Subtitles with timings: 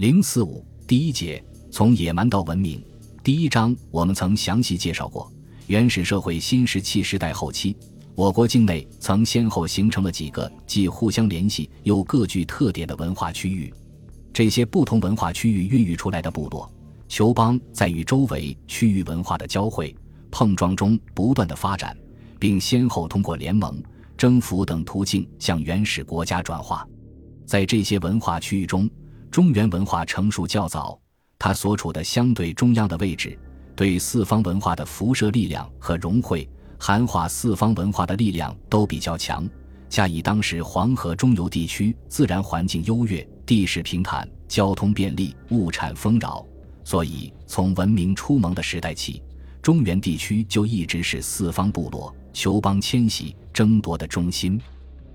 [0.00, 2.82] 零四五第一节从野蛮到文明。
[3.22, 5.30] 第一章我们曾详细介绍过，
[5.66, 7.76] 原始社会新石器时代后期，
[8.14, 13.70] 我国境内曾先后形成了几个既互相联系又各具特点的文化区域。
[14.32, 16.72] 这些不同文化区域孕育出来的部落
[17.06, 19.94] 酋邦，在与周围区域文化的交汇
[20.30, 21.94] 碰撞中不断的发展，
[22.38, 23.78] 并先后通过联盟、
[24.16, 26.88] 征服等途径向原始国家转化。
[27.44, 28.88] 在这些文化区域中，
[29.30, 30.98] 中原文化成熟较早，
[31.38, 33.38] 它所处的相对中央的位置，
[33.76, 39.48] 对四方文化的辐射力量和融汇、含化四方文化的力量都比较强。
[39.88, 46.44] 加以当时黄河中游地区自然环境优越，地势平坦，交通便利，物产丰饶，
[46.82, 49.22] 所以从文明初萌的时代起，
[49.62, 54.60] 中原地区就一直是四方部落、酋邦迁徙争夺的中心。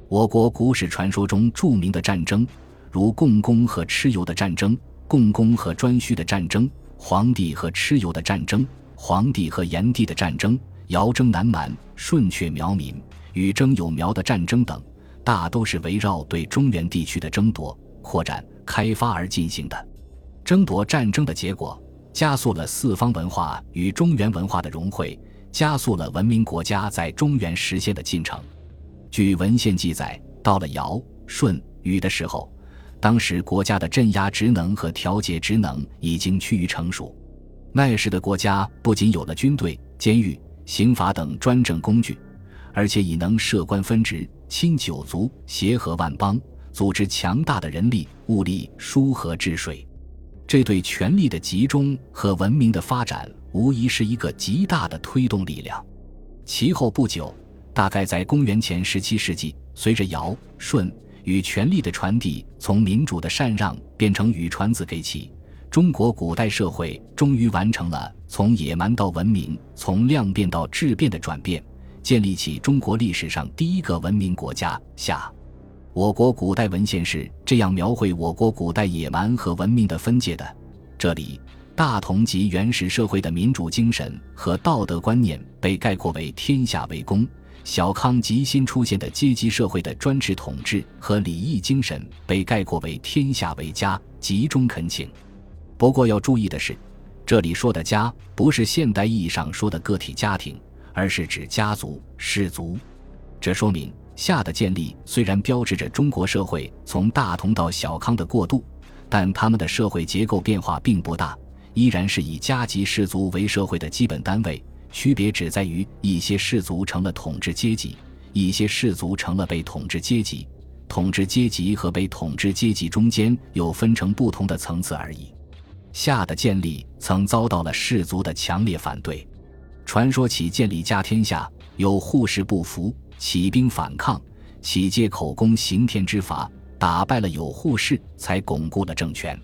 [0.08, 2.47] 我国古史传说中著名的战争。
[2.95, 12.95] 如共工和蚩尤的战争，共工和颛顼的战争，黄帝和蚩尤的战争，黄帝和炎帝的战争，尧征南蛮，舜却苗民，
[13.34, 14.81] 禹征有苗的战争等，
[15.25, 19.88] 大都是围绕对中原地区的争夺、扩展、开发而进行的。
[20.45, 21.78] 争夺战争的结果，
[22.14, 25.19] 加速了四方文化与中原文化的融汇，
[25.52, 28.39] 加速了文明国家在中原实现的进程。
[29.12, 30.97] 据文献记载，到了尧、
[31.28, 32.50] 舜、禹的时候。
[33.06, 37.16] 当时国家的镇压职能和调节职能已经趋于成熟，
[37.72, 42.17] 那时的国家不仅有了军队、监狱、刑法等专政工具，
[42.73, 49.88] 而且已能设官分职、亲九族、协和万邦，组织强大的人力物力疏河治水。
[50.47, 55.86] 这对权力的集中和文明的发展，无疑是一个极大的推动力量。
[56.44, 57.31] 其后不久，
[57.72, 60.92] 大概在公元前十七世纪，随着尧、舜。
[61.26, 65.31] 与权力的传递从民主的禅让变成与传子给起，
[65.70, 71.64] 中国古代社会终于完成了从野蛮到文明、从量变到质变的转变，
[72.02, 75.30] 建立起中国历史上第一个文明国家夏。
[75.94, 80.56] 我国古代文献是这样描绘我国古代野蛮和文明的分界的：
[80.97, 81.40] 这里，
[81.75, 87.25] 大同及原始社会的民主精神和道德观念被概括为天下为公。
[87.66, 95.09] 小康及新出现的阶级社会的专制统治和礼义精神被概括为“天下为家”，集中恳请。
[95.76, 96.78] 不过要注意的是，
[97.26, 100.62] 这里说的家不是现代意义上说的个体家庭，
[100.94, 102.78] 而是指家族、氏族。
[103.42, 108.64] 这说明夏的建立虽然标志着中国社会从大同到小康的过渡，
[109.09, 111.36] 但他们的社会结构变化并不大，
[111.74, 114.64] 依然是以家级氏族为社会的基本单位。
[114.95, 117.97] 区别只在于一些氏族成了统治阶级，
[118.31, 120.47] 一些氏族成了被统治阶级。
[120.88, 125.34] 统治阶级和被统治阶级中间又分成不同的层次而已。
[125.91, 129.28] 夏的建立曾遭到了氏族的强烈反对。
[129.85, 134.19] 传说起建立家天下，有护士不服，起兵反抗，
[134.61, 139.38] 起借口供刑天之法，打败了有护士，才巩固了政权。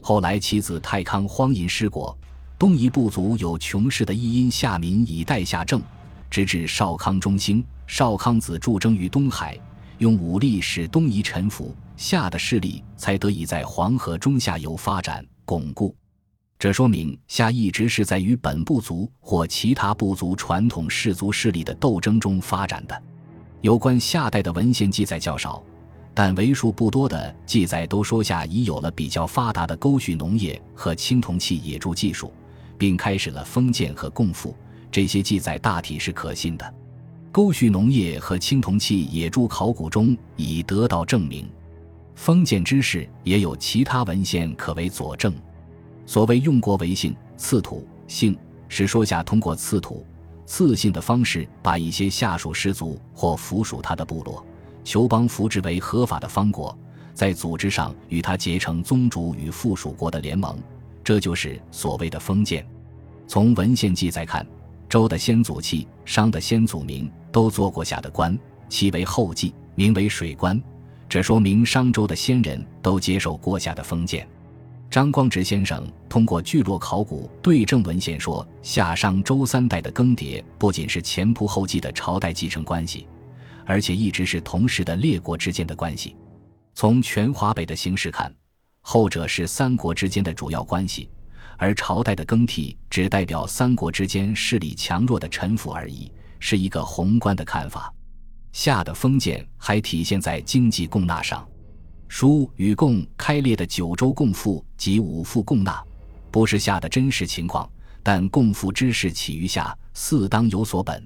[0.00, 2.16] 后来其子太康荒淫失国。
[2.64, 5.82] 东夷部族有穷氏的一因下民以代夏政，
[6.30, 7.62] 直至少康中兴。
[7.86, 9.60] 少康子助征于东海，
[9.98, 15.94] 用武力使东夷臣服，夏的势力才得以在黄河中下游发展巩固。
[16.58, 23.02] 这说明夏一直是在与本部族或其他部族传统氏族势力的斗争中发展的。
[23.60, 25.62] 有关夏代的文献记载较少，
[26.14, 32.32] 但为数不多的记载都说夏已有了比较发达的沟渠农业和青铜器野铸技术。
[32.78, 34.56] 并开始了封建和共富，
[34.90, 36.74] 这些记载大体是可信的。
[37.32, 41.48] 沟渠农业和青铜器野猪考古中已得到证明。
[42.14, 45.34] 封建之事也有其他文献可为佐证。
[46.06, 50.06] 所谓用国为姓，赐土姓，是说下通过赐土、
[50.46, 54.46] 赐姓的方式，把一些下属氏族或附属他的部落、
[54.84, 56.78] 酋邦扶植为合法的方国，
[57.14, 60.56] 在组织上与他结成宗主与附属国的联盟。
[61.02, 62.64] 这就是所谓的封建。
[63.26, 64.46] 从文献记载看，
[64.88, 68.38] 周的先祖契、商的先祖名都做过下的官，
[68.68, 70.60] 其为后继，名为水官。
[71.08, 74.28] 这说明商周的先人都接受过下的封建。
[74.90, 83.06] 张光直先生通过聚落考古对证文献说，夏商周三代的更迭不仅是前仆后继的朝代继承关系，
[83.64, 86.14] 而且一直是同时的列国之间的关系。
[86.74, 88.32] 从全华北的形势看。
[88.86, 91.08] 后者是三国之间的主要关系，
[91.64, 97.90] 而朝代的更替只代表三国之间势力强弱的臣服而已，是一个宏观的看法。
[98.52, 101.48] 夏的封建还体现在经济供纳上，
[102.06, 105.82] 书与共开列的九州共赋及五赋共纳，
[106.30, 107.66] 不是夏的真实情况，
[108.02, 111.02] 但共赋之事起于夏，四当有所本。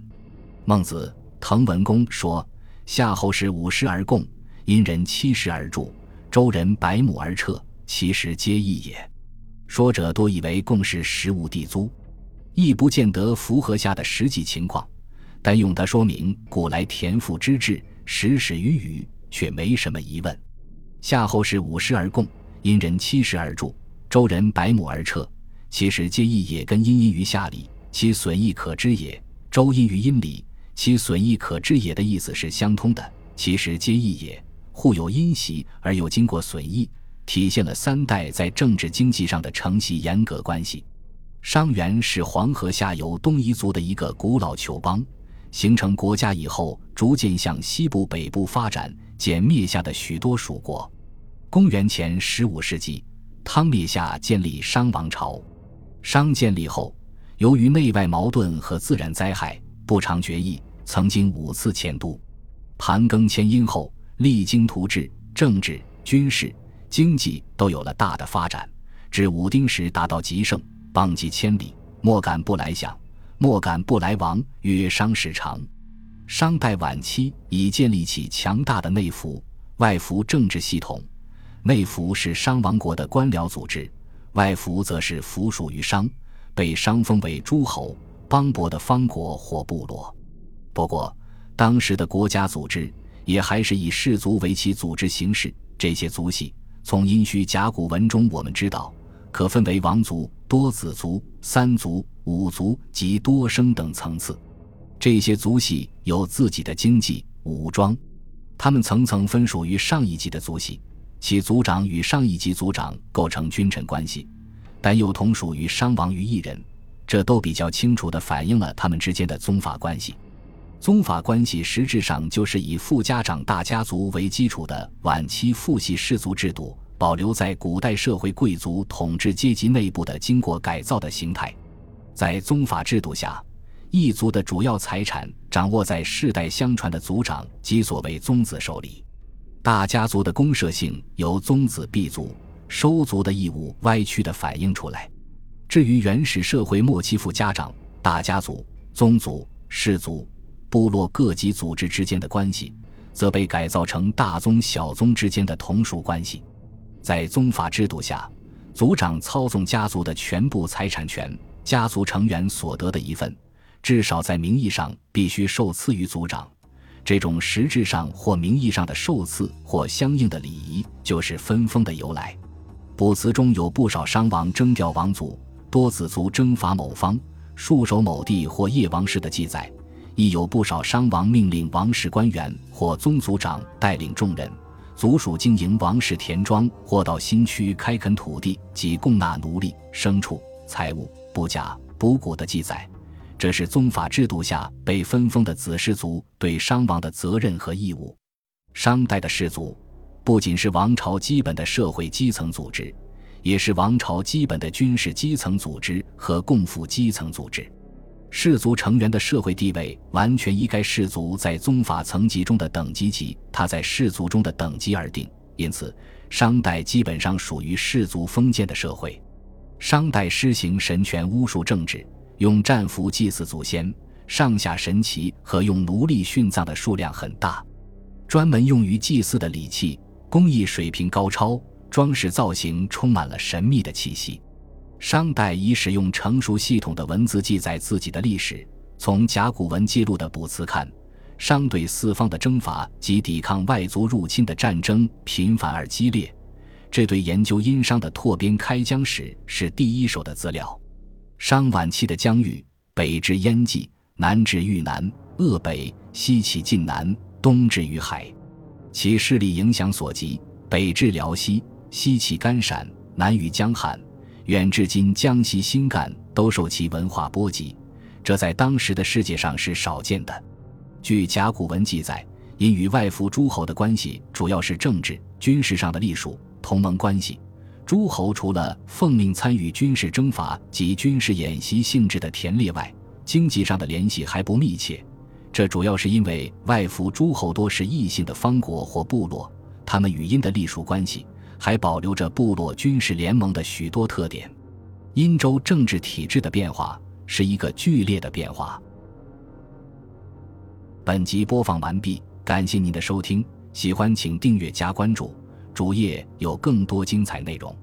[0.65, 2.45] 孟子滕文公说
[2.85, 4.27] ：“夏后氏五十而共，
[4.65, 5.89] 殷人七十而著，
[6.33, 9.11] 周人百亩而撤，其实皆异也。”
[9.69, 11.89] 说者多以为共是实物地租，
[12.55, 14.85] 亦不见得符合下的实际情况，
[15.43, 20.37] 但用它说明古来田赋之制始始于禹，却没什么疑问。
[21.03, 22.27] 夏后氏五十而共，
[22.63, 23.73] 殷人七十而著，
[24.09, 25.31] 周人百亩而撤，
[25.69, 26.65] 其实皆异也。
[26.65, 30.45] 跟殷因于夏礼，其损益可知也；周因于殷礼，
[30.75, 34.43] 其损益可知也的意思是相通的，其实皆异也。
[34.73, 36.89] 互有因袭而又经过损益。
[37.29, 40.83] 体现了三代在政治经济上的承袭严格关系。
[41.43, 45.05] 商原是黄河下游东夷族的一个古老酋邦，
[45.51, 50.91] 形成国家以后，逐渐向西部、北部发展，歼灭下的许多属国。
[51.51, 53.05] 公元前十五世纪，
[53.45, 55.39] 汤灭夏，建立商王朝。
[56.01, 56.97] 商建立后，
[57.37, 62.19] 由于内外矛盾和自然灾害，不常决议，曾经五次迁都。
[62.79, 66.51] 盘庚迁殷后，励精图治，政治、军事。
[66.91, 68.69] 经济都有了大的发展，
[69.11, 70.61] 至武丁时达到极盛，
[70.93, 72.99] 邦畿千里，莫敢不来享，
[73.39, 75.61] 莫敢不来亡，曰商时长。
[76.27, 79.43] 商代晚期已建立起强大的内服、
[79.79, 81.03] 外服政治系统，
[81.63, 83.91] 内服是商王国的官僚组织，
[84.33, 86.09] 外服则是服属于商，
[86.55, 87.97] 被商封为诸侯、
[88.29, 90.15] 邦伯的方国或部落。
[90.75, 91.15] 不过，
[91.57, 92.93] 当时的国家组织
[93.25, 96.55] 也还是以氏族为其组织形式，这些族系。
[96.89, 98.91] 从殷墟甲骨文中，我们知道
[99.31, 104.41] 可分为王族、多子族、三族、五族及多生等层次。
[104.99, 107.95] 这些族系有自己的经济、武装，
[108.57, 110.81] 他们层层分属于上一级的族系，
[111.21, 114.27] 其族长与上一级族长构成君臣关系，
[114.81, 116.59] 但又同属于商王于一人，
[117.07, 120.15] 这都比较清楚地反映了他们之间的宗法关系。
[120.81, 131.53] 宗法关系实质上就是以富家长大家族为基础的晚期父系氏族制度，保留在古代社会贵族统治阶级内部的经过改造的形态。
[132.15, 133.43] 在宗法制度下，
[133.91, 139.05] 一族的主要财产掌握在世代相传的族长及所谓宗子手里，
[139.63, 142.33] 大家族的公社性由宗子必族、
[142.69, 145.11] 收族的义务歪曲的反映出来。
[145.69, 148.65] 至于原始社会末期富家长大家族、
[148.95, 150.27] 宗族、氏族。
[150.71, 152.75] 部落各级组织之间的关系，
[153.13, 156.43] 则被改造成大宗小宗之间的同属关系。
[157.01, 158.31] 在宗法制度下，
[158.75, 163.35] 族长操纵家族的全部财产权，家族成员所得的一份，
[163.83, 166.47] 至少在名义上必须受赐于族长。
[167.05, 172.37] 这种实质上或名义上的受赐或相应的礼仪，就是分封的由来。
[172.95, 175.39] 卜辞中有不少商王征调王族、
[175.71, 177.19] 多子族征伐某方、
[177.57, 179.73] 戍守某地或夜王室的记载。
[180.19, 184.51] 亦有不少商王命令王室官员或宗族长带领众人
[184.97, 192.85] 族属经营王室田庄，或到新区开垦土地及供纳奴隶、牲畜、财物、布甲、补谷的记载。
[193.39, 198.13] 这是宗法制度下被分封的子氏族对商王的责任和义务。
[198.75, 199.79] 商代的氏族
[200.25, 202.93] 不仅是王朝基本的社会基层组织，
[203.43, 207.71] 也是王朝基本的军事基层组织和共富基层组织。
[208.31, 215.29] 氏族成员的社会地位完全依该氏族在宗法层级中的等级及他在氏族中的等级而定。
[215.57, 215.95] 因此，
[216.31, 219.21] 商代基本上属于氏族封建的社会。
[219.79, 222.07] 商代施行神权巫术政治，
[222.37, 223.93] 用战俘祭祀祖先，
[224.27, 227.65] 上下神旗和用奴隶殉葬的数量很大。
[228.29, 234.41] 专门用于祭祀的礼器工艺水平高超，装饰造型充满了神秘的气息。
[234.99, 238.67] 商代已使用成熟系统的文字记载自己的历史。
[238.99, 240.91] 从甲骨文记录的卜辞看，
[241.39, 246.35] 商对四方的征伐及抵抗外族入侵的战争频繁而激烈，
[246.91, 250.79] 这对研究殷商的拓边开疆史是第一手的资料。
[251.39, 258.27] 商晚期的疆域，北至燕蓟，南至豫南、鄂北，西起晋南，东至于海，
[258.91, 261.63] 其势力影响所及，北至辽西，
[261.93, 263.97] 西起甘陕，南与江汉。
[264.49, 267.77] 远至今江西新干都受其文化波及，
[268.25, 270.43] 这在当时的世界上是少见的。
[271.03, 272.25] 据甲骨文记载，
[272.57, 277.39] 因与外服诸侯的关系主要是政治、军事上的隶属同盟关系。
[277.85, 282.91] 诸侯除了奉命参与军事征伐及军事演习性质的田猎外，
[283.27, 285.05] 经济上的联系还不密切。
[285.53, 289.53] 这主要是因为外服诸侯多是异姓的方国或部落，
[289.85, 291.27] 他们与殷的隶属关系
[291.59, 294.51] 还保留着部落军事联盟的许多特点。
[295.15, 298.81] 殷周政治体制的变化是一个剧烈的变化。
[301.05, 305.35] 本集播放完毕，感谢您的收听，喜欢请订阅加关注，
[305.75, 307.75] 主页有更多精彩内容。